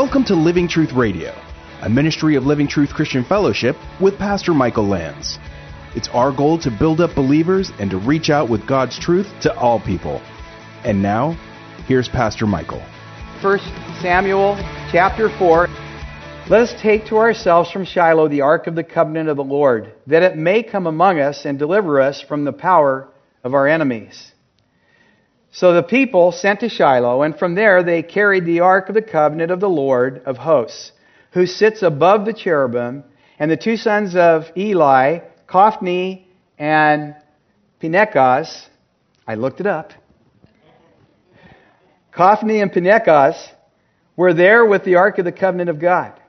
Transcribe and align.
Welcome 0.00 0.22
to 0.26 0.36
Living 0.36 0.68
Truth 0.68 0.92
Radio, 0.92 1.34
a 1.82 1.88
ministry 1.88 2.36
of 2.36 2.46
Living 2.46 2.68
Truth 2.68 2.90
Christian 2.90 3.24
Fellowship 3.24 3.74
with 4.00 4.16
Pastor 4.16 4.54
Michael 4.54 4.86
Lands. 4.86 5.40
It's 5.96 6.06
our 6.10 6.30
goal 6.30 6.56
to 6.60 6.70
build 6.70 7.00
up 7.00 7.16
believers 7.16 7.72
and 7.80 7.90
to 7.90 7.98
reach 7.98 8.30
out 8.30 8.48
with 8.48 8.64
God's 8.64 8.96
truth 8.96 9.26
to 9.40 9.52
all 9.58 9.80
people. 9.80 10.22
And 10.84 11.02
now, 11.02 11.32
here's 11.88 12.08
Pastor 12.08 12.46
Michael. 12.46 12.80
1 13.42 13.58
Samuel 14.00 14.54
chapter 14.92 15.36
4. 15.36 15.66
Let 16.48 16.60
us 16.60 16.80
take 16.80 17.06
to 17.06 17.16
ourselves 17.16 17.72
from 17.72 17.84
Shiloh 17.84 18.28
the 18.28 18.42
ark 18.42 18.68
of 18.68 18.76
the 18.76 18.84
covenant 18.84 19.28
of 19.28 19.36
the 19.36 19.42
Lord, 19.42 19.92
that 20.06 20.22
it 20.22 20.36
may 20.36 20.62
come 20.62 20.86
among 20.86 21.18
us 21.18 21.44
and 21.44 21.58
deliver 21.58 22.00
us 22.00 22.20
from 22.20 22.44
the 22.44 22.52
power 22.52 23.08
of 23.42 23.52
our 23.52 23.66
enemies. 23.66 24.30
So 25.50 25.72
the 25.72 25.82
people 25.82 26.32
sent 26.32 26.60
to 26.60 26.68
Shiloh, 26.68 27.22
and 27.22 27.38
from 27.38 27.54
there 27.54 27.82
they 27.82 28.02
carried 28.02 28.44
the 28.44 28.60
ark 28.60 28.88
of 28.88 28.94
the 28.94 29.02
covenant 29.02 29.50
of 29.50 29.60
the 29.60 29.68
Lord 29.68 30.22
of 30.26 30.36
hosts, 30.36 30.92
who 31.32 31.46
sits 31.46 31.82
above 31.82 32.24
the 32.24 32.32
cherubim, 32.32 33.04
and 33.38 33.50
the 33.50 33.56
two 33.56 33.76
sons 33.76 34.14
of 34.14 34.50
Eli, 34.56 35.20
Kophni 35.46 36.26
and 36.58 37.14
Pinechas. 37.80 38.66
I 39.26 39.34
looked 39.36 39.60
it 39.60 39.66
up. 39.66 39.92
Kophni 42.12 42.60
and 42.60 42.72
Pinechas 42.72 43.36
were 44.16 44.34
there 44.34 44.66
with 44.66 44.84
the 44.84 44.96
ark 44.96 45.18
of 45.18 45.24
the 45.24 45.32
covenant 45.32 45.70
of 45.70 45.78
God. 45.78 46.20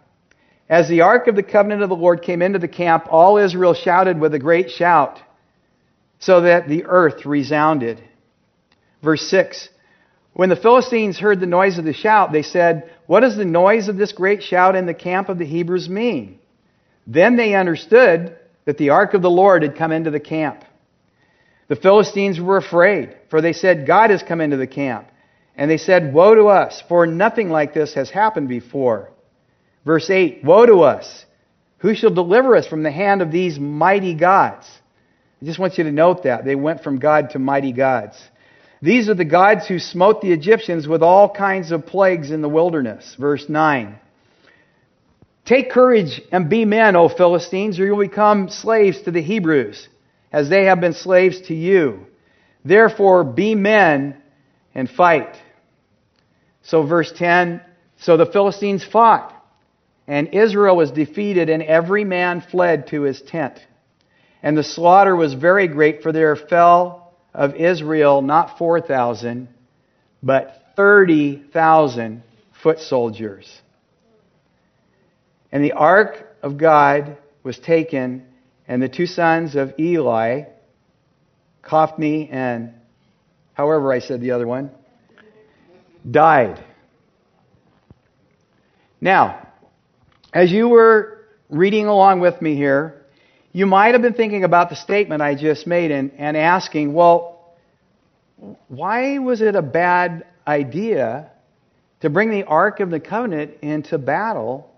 As 0.70 0.88
the 0.88 1.02
ark 1.02 1.28
of 1.28 1.36
the 1.36 1.44
covenant 1.44 1.82
of 1.82 1.90
the 1.90 1.96
Lord 1.96 2.22
came 2.22 2.44
into 2.44 2.60
the 2.60 2.68
camp, 2.68 3.08
all 3.10 3.38
Israel 3.38 3.74
shouted 3.74 4.20
with 4.20 4.36
a 4.36 4.40
great 4.40 4.70
shout, 4.70 5.20
so 6.20 6.42
that 6.42 6.70
the 6.70 6.86
earth 6.86 7.26
resounded. 7.26 8.04
Verse 9.02 9.22
6 9.30 9.70
When 10.34 10.50
the 10.50 10.56
Philistines 10.56 11.20
heard 11.20 11.40
the 11.40 11.46
noise 11.46 11.78
of 11.78 11.86
the 11.86 11.94
shout, 11.94 12.32
they 12.32 12.44
said, 12.44 12.90
What 13.08 13.22
does 13.22 13.38
the 13.38 13.46
noise 13.46 13.88
of 13.88 13.98
this 13.98 14.12
great 14.12 14.44
shout 14.44 14.76
in 14.76 14.86
the 14.86 14.94
camp 14.94 15.30
of 15.30 15.38
the 15.38 15.46
Hebrews 15.46 15.90
mean? 15.90 16.40
Then 17.08 17.36
they 17.36 17.56
understood 17.56 18.38
that 18.66 18.78
the 18.78 18.92
ark 18.92 19.14
of 19.14 19.22
the 19.22 19.30
Lord 19.30 19.64
had 19.64 19.78
come 19.78 19.92
into 19.92 20.12
the 20.12 20.20
camp. 20.20 20.64
The 21.68 21.76
Philistines 21.76 22.40
were 22.40 22.58
afraid, 22.58 23.16
for 23.30 23.42
they 23.42 23.54
said, 23.54 23.88
God 23.88 24.10
has 24.10 24.24
come 24.24 24.42
into 24.42 24.58
the 24.58 24.68
camp. 24.68 25.08
And 25.56 25.70
they 25.70 25.78
said, 25.78 26.14
Woe 26.14 26.36
to 26.36 26.46
us, 26.46 26.82
for 26.88 27.06
nothing 27.06 27.50
like 27.50 27.74
this 27.74 27.94
has 27.96 28.10
happened 28.10 28.48
before. 28.48 29.12
Verse 29.86 30.10
8 30.10 30.44
Woe 30.44 30.66
to 30.66 30.82
us! 30.82 31.26
Who 31.80 31.96
shall 31.96 32.14
deliver 32.14 32.56
us 32.56 32.68
from 32.68 32.84
the 32.84 32.92
hand 32.92 33.22
of 33.22 33.32
these 33.32 33.58
mighty 33.58 34.14
gods? 34.14 34.68
I 35.42 35.46
just 35.46 35.60
want 35.60 35.78
you 35.78 35.86
to 35.86 35.92
note 35.92 36.24
that. 36.24 36.44
They 36.44 36.56
went 36.56 36.84
from 36.84 37.00
God 37.00 37.32
to 37.32 37.40
mighty 37.40 37.72
gods. 37.72 38.18
These 38.82 39.10
are 39.10 39.16
the 39.16 39.26
gods 39.26 39.68
who 39.68 39.80
smote 39.80 40.22
the 40.22 40.32
Egyptians 40.32 40.88
with 40.88 41.04
all 41.04 41.30
kinds 41.30 41.72
of 41.72 41.86
plagues 41.86 42.32
in 42.32 42.42
the 42.42 42.50
wilderness. 42.50 43.16
Verse 43.20 43.50
9. 43.50 44.00
Take 45.46 45.72
courage 45.72 46.22
and 46.32 46.50
be 46.50 46.64
men, 46.64 46.96
O 46.96 47.10
Philistines, 47.10 47.80
or 47.80 47.86
you'll 47.86 48.00
become 48.00 48.50
slaves 48.50 49.02
to 49.02 49.12
the 49.12 49.22
Hebrews, 49.22 49.88
as 50.32 50.48
they 50.48 50.66
have 50.66 50.80
been 50.80 50.94
slaves 50.94 51.42
to 51.48 51.56
you. 51.56 52.06
Therefore, 52.64 53.24
be 53.24 53.56
men 53.56 54.22
and 54.76 54.90
fight. 54.90 55.36
So, 56.62 56.84
verse 56.84 57.12
10 57.12 57.62
So 57.98 58.16
the 58.16 58.28
Philistines 58.28 58.84
fought, 58.86 59.34
and 60.08 60.34
Israel 60.34 60.78
was 60.78 60.92
defeated, 60.92 61.50
and 61.50 61.64
every 61.64 62.06
man 62.06 62.42
fled 62.42 62.88
to 62.88 63.02
his 63.02 63.22
tent. 63.22 63.60
And 64.42 64.58
the 64.58 64.64
slaughter 64.64 65.16
was 65.16 65.34
very 65.34 65.68
great, 65.68 66.02
for 66.02 66.12
there 66.12 66.36
fell 66.36 67.09
of 67.34 67.56
Israel 67.56 68.22
not 68.22 68.58
4,000, 68.58 69.48
but 70.22 70.74
30,000 70.76 72.24
foot 72.62 72.80
soldiers. 72.80 73.62
And 75.52 75.64
the 75.64 75.74
ark 75.74 76.26
of 76.42 76.58
God 76.58 77.18
was 77.44 77.58
taken, 77.58 78.26
and 78.68 78.82
the 78.82 78.90
two 78.90 79.06
sons 79.06 79.56
of 79.56 79.74
Eli, 79.80 80.44
Kophni 81.62 82.30
and 82.32 82.74
however 83.54 83.92
I 83.92 84.00
said 84.00 84.22
the 84.22 84.32
other 84.32 84.48
one, 84.48 84.72
died. 86.10 86.64
Now, 89.02 89.48
as 90.34 90.52
you 90.52 90.70
were 90.70 91.26
reading 91.50 91.88
along 91.88 92.20
with 92.20 92.42
me 92.42 92.56
here, 92.56 92.99
you 93.60 93.66
might 93.66 93.94
have 93.94 94.02
been 94.02 94.14
thinking 94.14 94.46
about 94.46 94.70
the 94.70 94.76
statement 94.78 95.22
I 95.22 95.36
just 95.36 95.68
made 95.68 95.92
and, 95.92 96.14
and 96.18 96.38
asking, 96.38 96.94
well, 96.94 97.54
why 98.70 99.18
was 99.18 99.42
it 99.42 99.54
a 99.58 99.62
bad 99.62 100.26
idea 100.48 101.30
to 102.00 102.10
bring 102.10 102.32
the 102.32 102.46
Ark 102.46 102.80
of 102.80 102.90
the 102.90 103.02
Covenant 103.02 103.56
into 103.62 103.98
battle? 103.98 104.72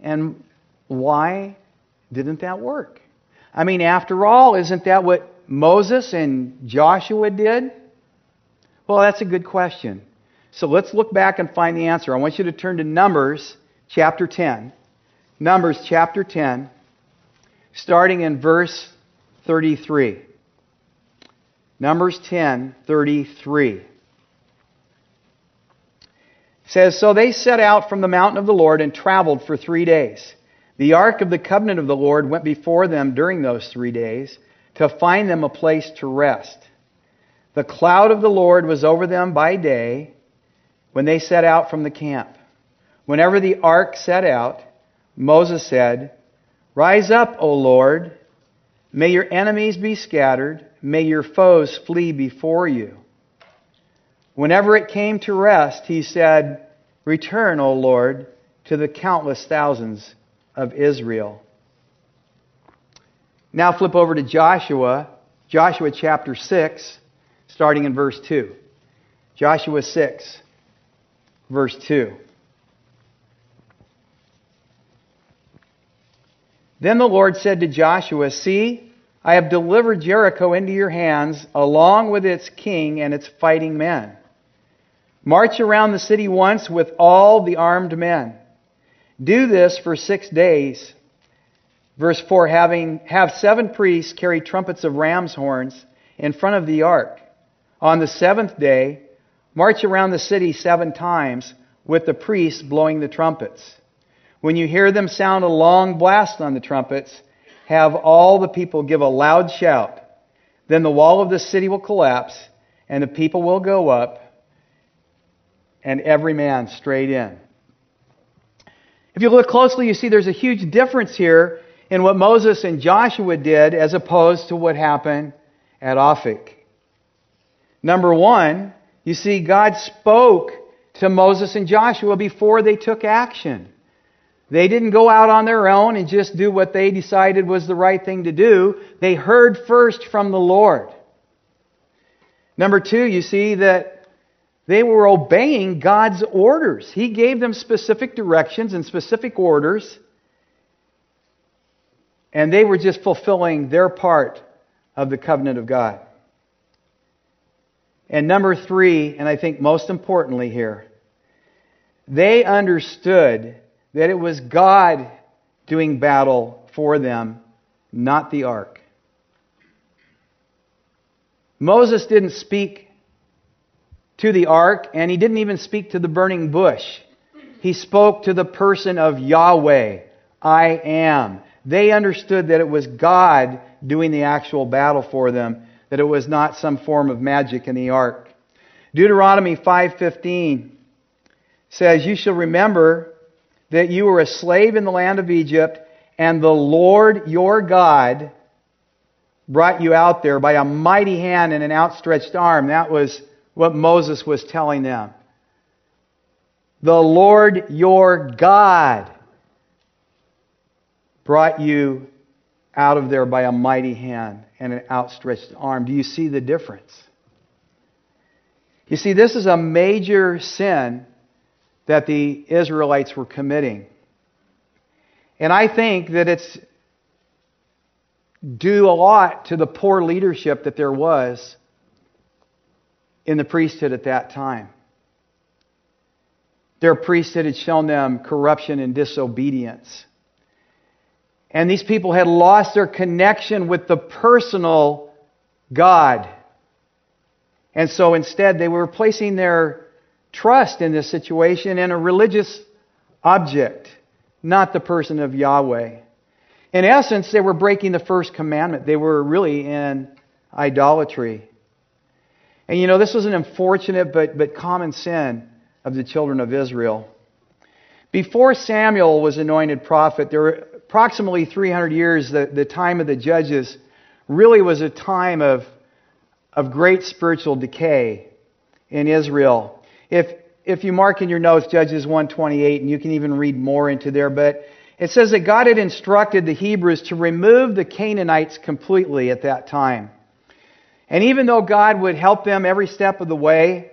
And 0.00 0.42
why 0.88 1.58
didn't 2.10 2.40
that 2.40 2.58
work? 2.58 3.02
I 3.52 3.64
mean, 3.64 3.82
after 3.82 4.24
all, 4.24 4.54
isn't 4.54 4.86
that 4.86 5.04
what 5.04 5.30
Moses 5.46 6.14
and 6.14 6.58
Joshua 6.66 7.28
did? 7.28 7.70
Well, 8.86 9.00
that's 9.00 9.20
a 9.20 9.26
good 9.26 9.44
question. 9.44 10.00
So 10.52 10.68
let's 10.68 10.94
look 10.94 11.12
back 11.12 11.38
and 11.38 11.50
find 11.50 11.76
the 11.76 11.88
answer. 11.88 12.14
I 12.14 12.18
want 12.18 12.38
you 12.38 12.44
to 12.44 12.52
turn 12.52 12.78
to 12.78 12.84
Numbers 12.84 13.58
chapter 13.90 14.26
10. 14.26 14.72
Numbers 15.38 15.84
chapter 15.86 16.24
10 16.24 16.70
starting 17.74 18.20
in 18.20 18.40
verse 18.40 18.88
33. 19.46 20.22
Numbers 21.78 22.20
10, 22.28 22.74
33. 22.86 23.82
says, 26.66 26.98
So 26.98 27.12
they 27.12 27.32
set 27.32 27.60
out 27.60 27.88
from 27.88 28.00
the 28.00 28.08
mountain 28.08 28.38
of 28.38 28.46
the 28.46 28.52
Lord 28.52 28.80
and 28.80 28.94
traveled 28.94 29.44
for 29.44 29.56
three 29.56 29.84
days. 29.84 30.34
The 30.78 30.94
ark 30.94 31.20
of 31.20 31.30
the 31.30 31.38
covenant 31.38 31.78
of 31.78 31.86
the 31.86 31.96
Lord 31.96 32.28
went 32.28 32.44
before 32.44 32.88
them 32.88 33.14
during 33.14 33.42
those 33.42 33.68
three 33.68 33.90
days 33.90 34.38
to 34.76 34.88
find 34.88 35.28
them 35.28 35.44
a 35.44 35.48
place 35.48 35.90
to 35.98 36.06
rest. 36.06 36.58
The 37.54 37.64
cloud 37.64 38.10
of 38.10 38.22
the 38.22 38.30
Lord 38.30 38.64
was 38.64 38.84
over 38.84 39.06
them 39.06 39.34
by 39.34 39.56
day 39.56 40.14
when 40.92 41.04
they 41.04 41.18
set 41.18 41.44
out 41.44 41.68
from 41.68 41.82
the 41.82 41.90
camp. 41.90 42.28
Whenever 43.04 43.40
the 43.40 43.58
ark 43.58 43.96
set 43.96 44.24
out, 44.24 44.60
Moses 45.16 45.66
said, 45.66 46.12
Rise 46.74 47.10
up, 47.10 47.36
O 47.38 47.54
Lord. 47.54 48.16
May 48.92 49.08
your 49.08 49.32
enemies 49.32 49.76
be 49.76 49.94
scattered. 49.94 50.66
May 50.80 51.02
your 51.02 51.22
foes 51.22 51.78
flee 51.86 52.12
before 52.12 52.66
you. 52.66 52.96
Whenever 54.34 54.76
it 54.76 54.88
came 54.88 55.18
to 55.20 55.34
rest, 55.34 55.84
he 55.84 56.02
said, 56.02 56.66
Return, 57.04 57.60
O 57.60 57.74
Lord, 57.74 58.26
to 58.66 58.76
the 58.76 58.88
countless 58.88 59.44
thousands 59.46 60.14
of 60.56 60.72
Israel. 60.72 61.42
Now 63.52 63.76
flip 63.76 63.94
over 63.94 64.14
to 64.14 64.22
Joshua, 64.22 65.08
Joshua 65.48 65.90
chapter 65.90 66.34
6, 66.34 66.98
starting 67.48 67.84
in 67.84 67.94
verse 67.94 68.18
2. 68.26 68.54
Joshua 69.36 69.82
6, 69.82 70.38
verse 71.50 71.76
2. 71.86 72.16
Then 76.82 76.98
the 76.98 77.06
Lord 77.06 77.36
said 77.36 77.60
to 77.60 77.68
Joshua, 77.68 78.32
See, 78.32 78.92
I 79.22 79.34
have 79.34 79.50
delivered 79.50 80.00
Jericho 80.00 80.52
into 80.52 80.72
your 80.72 80.90
hands, 80.90 81.46
along 81.54 82.10
with 82.10 82.26
its 82.26 82.50
king 82.50 83.00
and 83.00 83.14
its 83.14 83.30
fighting 83.40 83.78
men. 83.78 84.16
March 85.24 85.60
around 85.60 85.92
the 85.92 86.00
city 86.00 86.26
once 86.26 86.68
with 86.68 86.90
all 86.98 87.44
the 87.44 87.54
armed 87.54 87.96
men. 87.96 88.34
Do 89.22 89.46
this 89.46 89.78
for 89.78 89.94
six 89.94 90.28
days. 90.28 90.92
Verse 91.98 92.20
4 92.28 92.48
having, 92.48 92.98
Have 93.06 93.30
seven 93.30 93.68
priests 93.68 94.12
carry 94.12 94.40
trumpets 94.40 94.82
of 94.82 94.96
ram's 94.96 95.36
horns 95.36 95.86
in 96.18 96.32
front 96.32 96.56
of 96.56 96.66
the 96.66 96.82
ark. 96.82 97.20
On 97.80 98.00
the 98.00 98.08
seventh 98.08 98.58
day, 98.58 99.02
march 99.54 99.84
around 99.84 100.10
the 100.10 100.18
city 100.18 100.52
seven 100.52 100.92
times 100.92 101.54
with 101.84 102.06
the 102.06 102.14
priests 102.14 102.60
blowing 102.60 102.98
the 102.98 103.06
trumpets. 103.06 103.62
When 104.42 104.56
you 104.56 104.66
hear 104.66 104.90
them 104.90 105.06
sound 105.06 105.44
a 105.44 105.48
long 105.48 105.98
blast 105.98 106.40
on 106.40 106.52
the 106.52 106.60
trumpets, 106.60 107.22
have 107.66 107.94
all 107.94 108.40
the 108.40 108.48
people 108.48 108.82
give 108.82 109.00
a 109.00 109.08
loud 109.08 109.52
shout. 109.52 110.00
Then 110.68 110.82
the 110.82 110.90
wall 110.90 111.22
of 111.22 111.30
the 111.30 111.38
city 111.38 111.68
will 111.68 111.78
collapse, 111.78 112.36
and 112.88 113.04
the 113.04 113.06
people 113.06 113.44
will 113.44 113.60
go 113.60 113.88
up, 113.88 114.18
and 115.84 116.00
every 116.00 116.34
man 116.34 116.66
straight 116.66 117.08
in. 117.08 117.38
If 119.14 119.22
you 119.22 119.28
look 119.28 119.46
closely, 119.46 119.86
you 119.86 119.94
see 119.94 120.08
there's 120.08 120.26
a 120.26 120.32
huge 120.32 120.68
difference 120.72 121.16
here 121.16 121.60
in 121.88 122.02
what 122.02 122.16
Moses 122.16 122.64
and 122.64 122.80
Joshua 122.80 123.36
did 123.36 123.74
as 123.74 123.94
opposed 123.94 124.48
to 124.48 124.56
what 124.56 124.74
happened 124.74 125.34
at 125.80 125.98
Aphek. 125.98 126.48
Number 127.80 128.12
one, 128.12 128.74
you 129.04 129.14
see 129.14 129.44
God 129.44 129.76
spoke 129.76 130.50
to 130.94 131.08
Moses 131.08 131.54
and 131.54 131.68
Joshua 131.68 132.16
before 132.16 132.62
they 132.62 132.74
took 132.74 133.04
action. 133.04 133.68
They 134.52 134.68
didn't 134.68 134.90
go 134.90 135.08
out 135.08 135.30
on 135.30 135.46
their 135.46 135.66
own 135.66 135.96
and 135.96 136.06
just 136.06 136.36
do 136.36 136.50
what 136.50 136.74
they 136.74 136.90
decided 136.90 137.46
was 137.46 137.66
the 137.66 137.74
right 137.74 138.04
thing 138.04 138.24
to 138.24 138.32
do. 138.32 138.82
They 139.00 139.14
heard 139.14 139.56
first 139.66 140.04
from 140.10 140.30
the 140.30 140.38
Lord. 140.38 140.90
Number 142.58 142.78
two, 142.78 143.02
you 143.02 143.22
see 143.22 143.54
that 143.54 144.06
They 144.66 144.82
were 144.82 145.08
obeying 145.08 145.80
God's 145.80 146.22
orders. 146.22 146.90
He 146.92 147.10
gave 147.10 147.40
them 147.40 147.52
specific 147.52 148.14
directions 148.14 148.74
and 148.74 148.86
specific 148.86 149.38
orders, 149.38 149.98
and 152.32 152.52
they 152.52 152.64
were 152.64 152.78
just 152.78 153.02
fulfilling 153.02 153.68
their 153.68 153.88
part 153.88 154.40
of 154.94 155.10
the 155.10 155.18
covenant 155.18 155.58
of 155.58 155.66
God. 155.66 156.00
And 158.08 158.28
number 158.28 158.54
three, 158.54 159.16
and 159.18 159.26
I 159.26 159.36
think 159.36 159.60
most 159.60 159.90
importantly 159.90 160.50
here, 160.50 160.86
they 162.06 162.44
understood 162.44 163.56
that 163.94 164.10
it 164.10 164.18
was 164.18 164.40
God 164.40 165.10
doing 165.66 165.98
battle 165.98 166.68
for 166.74 166.98
them, 166.98 167.40
not 167.92 168.30
the 168.30 168.44
ark. 168.44 168.80
Moses 171.58 172.06
didn't 172.06 172.30
speak 172.30 172.88
to 174.18 174.32
the 174.32 174.46
ark, 174.46 174.88
and 174.94 175.10
he 175.10 175.16
didn't 175.16 175.38
even 175.38 175.58
speak 175.58 175.90
to 175.90 175.98
the 175.98 176.08
burning 176.08 176.50
bush. 176.50 176.82
He 177.60 177.72
spoke 177.72 178.24
to 178.24 178.34
the 178.34 178.44
person 178.44 178.98
of 178.98 179.18
Yahweh, 179.18 180.00
I 180.40 180.66
am. 180.84 181.40
They 181.64 181.92
understood 181.92 182.48
that 182.48 182.60
it 182.60 182.68
was 182.68 182.86
God 182.88 183.60
doing 183.86 184.10
the 184.10 184.24
actual 184.24 184.66
battle 184.66 185.02
for 185.02 185.30
them, 185.30 185.66
that 185.90 186.00
it 186.00 186.04
was 186.04 186.26
not 186.26 186.56
some 186.56 186.78
form 186.78 187.10
of 187.10 187.20
magic 187.20 187.68
in 187.68 187.76
the 187.76 187.90
ark. 187.90 188.28
Deuteronomy 188.94 189.54
5:15 189.54 190.72
says, 191.68 192.04
"You 192.04 192.16
shall 192.16 192.34
remember 192.34 193.11
that 193.72 193.90
you 193.90 194.04
were 194.04 194.20
a 194.20 194.26
slave 194.26 194.76
in 194.76 194.84
the 194.84 194.90
land 194.90 195.18
of 195.18 195.30
Egypt, 195.30 195.80
and 196.18 196.42
the 196.42 196.52
Lord 196.52 197.28
your 197.28 197.60
God 197.62 198.30
brought 199.48 199.82
you 199.82 199.92
out 199.92 200.22
there 200.22 200.38
by 200.38 200.52
a 200.52 200.64
mighty 200.64 201.18
hand 201.18 201.52
and 201.52 201.64
an 201.64 201.72
outstretched 201.72 202.36
arm." 202.36 202.68
That 202.68 202.90
was 202.90 203.20
what 203.54 203.74
Moses 203.74 204.24
was 204.26 204.44
telling 204.44 204.82
them. 204.82 205.12
The 206.82 207.02
Lord 207.02 207.66
your 207.70 208.30
God 208.36 209.10
brought 211.24 211.60
you 211.60 212.08
out 212.74 212.96
of 212.96 213.10
there 213.10 213.26
by 213.26 213.42
a 213.42 213.52
mighty 213.52 213.94
hand 213.94 214.44
and 214.58 214.72
an 214.72 214.82
outstretched 214.90 215.52
arm. 215.56 215.84
Do 215.84 215.92
you 215.92 216.02
see 216.02 216.28
the 216.28 216.40
difference? 216.40 217.04
You 218.86 218.96
see, 218.96 219.12
this 219.12 219.36
is 219.36 219.46
a 219.46 219.56
major 219.56 220.38
sin 220.40 221.06
that 221.92 222.06
the 222.06 222.42
Israelites 222.48 223.14
were 223.14 223.26
committing. 223.26 223.84
And 225.38 225.52
I 225.52 225.68
think 225.68 226.12
that 226.12 226.26
it's 226.26 226.56
due 228.56 228.88
a 228.88 228.96
lot 228.96 229.44
to 229.46 229.58
the 229.58 229.66
poor 229.66 230.02
leadership 230.02 230.64
that 230.64 230.74
there 230.74 230.90
was 230.90 231.54
in 233.26 233.36
the 233.36 233.44
priesthood 233.44 233.92
at 233.92 234.04
that 234.04 234.30
time. 234.30 234.70
Their 236.80 236.94
priesthood 236.94 237.44
had 237.44 237.56
shown 237.58 237.86
them 237.88 238.20
corruption 238.20 238.78
and 238.78 238.94
disobedience. 238.94 240.06
And 241.50 241.70
these 241.70 241.82
people 241.82 242.14
had 242.14 242.26
lost 242.26 242.72
their 242.72 242.86
connection 242.86 243.68
with 243.68 243.86
the 243.86 243.98
personal 243.98 245.12
God. 245.70 246.26
And 247.74 247.90
so 247.90 248.14
instead, 248.14 248.58
they 248.58 248.68
were 248.68 248.86
placing 248.86 249.36
their 249.36 249.81
trust 250.32 250.80
in 250.80 250.92
this 250.92 251.10
situation 251.10 251.78
in 251.78 251.90
a 251.90 251.98
religious 251.98 252.60
object, 253.22 253.88
not 254.42 254.72
the 254.72 254.80
person 254.80 255.18
of 255.18 255.34
Yahweh. 255.34 256.00
In 256.72 256.84
essence, 256.84 257.30
they 257.30 257.40
were 257.40 257.52
breaking 257.52 257.92
the 257.92 257.98
first 257.98 258.34
commandment. 258.34 258.86
They 258.86 258.96
were 258.96 259.22
really 259.22 259.66
in 259.66 260.08
idolatry. 260.52 261.48
And 262.66 262.80
you 262.80 262.86
know, 262.86 262.98
this 262.98 263.14
was 263.14 263.26
an 263.26 263.34
unfortunate 263.34 264.12
but, 264.12 264.38
but 264.38 264.54
common 264.54 264.92
sin 264.92 265.48
of 265.84 265.94
the 265.94 266.04
children 266.04 266.40
of 266.40 266.52
Israel. 266.52 267.08
Before 268.10 268.54
Samuel 268.54 269.20
was 269.20 269.38
anointed 269.38 269.84
prophet, 269.84 270.30
there 270.30 270.40
were 270.40 270.68
approximately 270.76 271.44
300 271.44 271.92
years, 271.92 272.30
the, 272.30 272.50
the 272.52 272.64
time 272.64 273.00
of 273.00 273.06
the 273.06 273.16
judges 273.16 273.76
really 274.28 274.62
was 274.62 274.80
a 274.80 274.90
time 274.90 275.42
of, 275.42 275.64
of 276.52 276.70
great 276.70 277.02
spiritual 277.02 277.56
decay 277.56 278.28
in 278.90 279.08
Israel. 279.08 279.81
If, 280.12 280.26
if 280.66 280.84
you 280.84 280.92
mark 280.92 281.22
in 281.22 281.30
your 281.30 281.38
notes 281.38 281.68
Judges 281.68 282.06
128, 282.06 282.82
and 282.82 282.90
you 282.90 282.98
can 282.98 283.12
even 283.12 283.32
read 283.32 283.56
more 283.56 283.88
into 283.88 284.10
there, 284.10 284.28
but 284.28 284.66
it 284.98 285.10
says 285.10 285.30
that 285.30 285.40
God 285.40 285.66
had 285.66 285.78
instructed 285.78 286.44
the 286.44 286.52
Hebrews 286.52 287.04
to 287.08 287.16
remove 287.16 287.74
the 287.74 287.86
Canaanites 287.86 288.58
completely 288.58 289.30
at 289.30 289.40
that 289.44 289.68
time. 289.68 290.10
And 291.08 291.24
even 291.24 291.46
though 291.46 291.62
God 291.62 291.98
would 291.98 292.16
help 292.16 292.44
them 292.44 292.66
every 292.66 292.88
step 292.88 293.22
of 293.22 293.28
the 293.28 293.34
way, 293.34 293.92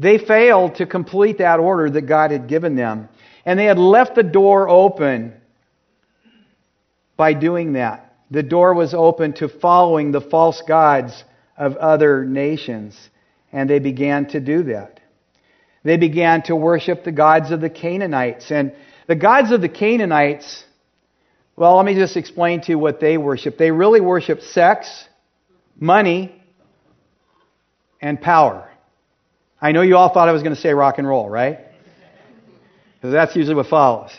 they 0.00 0.18
failed 0.18 0.74
to 0.76 0.86
complete 0.86 1.38
that 1.38 1.60
order 1.60 1.88
that 1.88 2.02
God 2.02 2.32
had 2.32 2.48
given 2.48 2.74
them. 2.74 3.08
And 3.44 3.56
they 3.56 3.66
had 3.66 3.78
left 3.78 4.16
the 4.16 4.24
door 4.24 4.68
open 4.68 5.34
by 7.16 7.32
doing 7.32 7.74
that. 7.74 8.12
The 8.32 8.42
door 8.42 8.74
was 8.74 8.92
open 8.92 9.34
to 9.34 9.48
following 9.48 10.10
the 10.10 10.20
false 10.20 10.62
gods 10.66 11.22
of 11.56 11.76
other 11.76 12.24
nations. 12.24 12.98
And 13.52 13.70
they 13.70 13.78
began 13.78 14.26
to 14.30 14.40
do 14.40 14.64
that. 14.64 14.99
They 15.82 15.96
began 15.96 16.42
to 16.42 16.56
worship 16.56 17.04
the 17.04 17.12
gods 17.12 17.50
of 17.50 17.60
the 17.60 17.70
Canaanites. 17.70 18.50
And 18.50 18.74
the 19.06 19.16
gods 19.16 19.50
of 19.50 19.60
the 19.60 19.68
Canaanites, 19.68 20.64
well, 21.56 21.76
let 21.76 21.86
me 21.86 21.94
just 21.94 22.16
explain 22.16 22.60
to 22.62 22.72
you 22.72 22.78
what 22.78 23.00
they 23.00 23.16
worship. 23.16 23.56
They 23.56 23.70
really 23.70 24.00
worship 24.00 24.42
sex, 24.42 24.88
money, 25.78 26.34
and 28.00 28.20
power. 28.20 28.70
I 29.60 29.72
know 29.72 29.82
you 29.82 29.96
all 29.96 30.12
thought 30.12 30.28
I 30.28 30.32
was 30.32 30.42
going 30.42 30.54
to 30.54 30.60
say 30.60 30.72
rock 30.72 30.98
and 30.98 31.06
roll, 31.06 31.28
right? 31.28 31.60
Because 32.94 33.12
that's 33.12 33.34
usually 33.36 33.54
what 33.54 33.66
follows. 33.66 34.10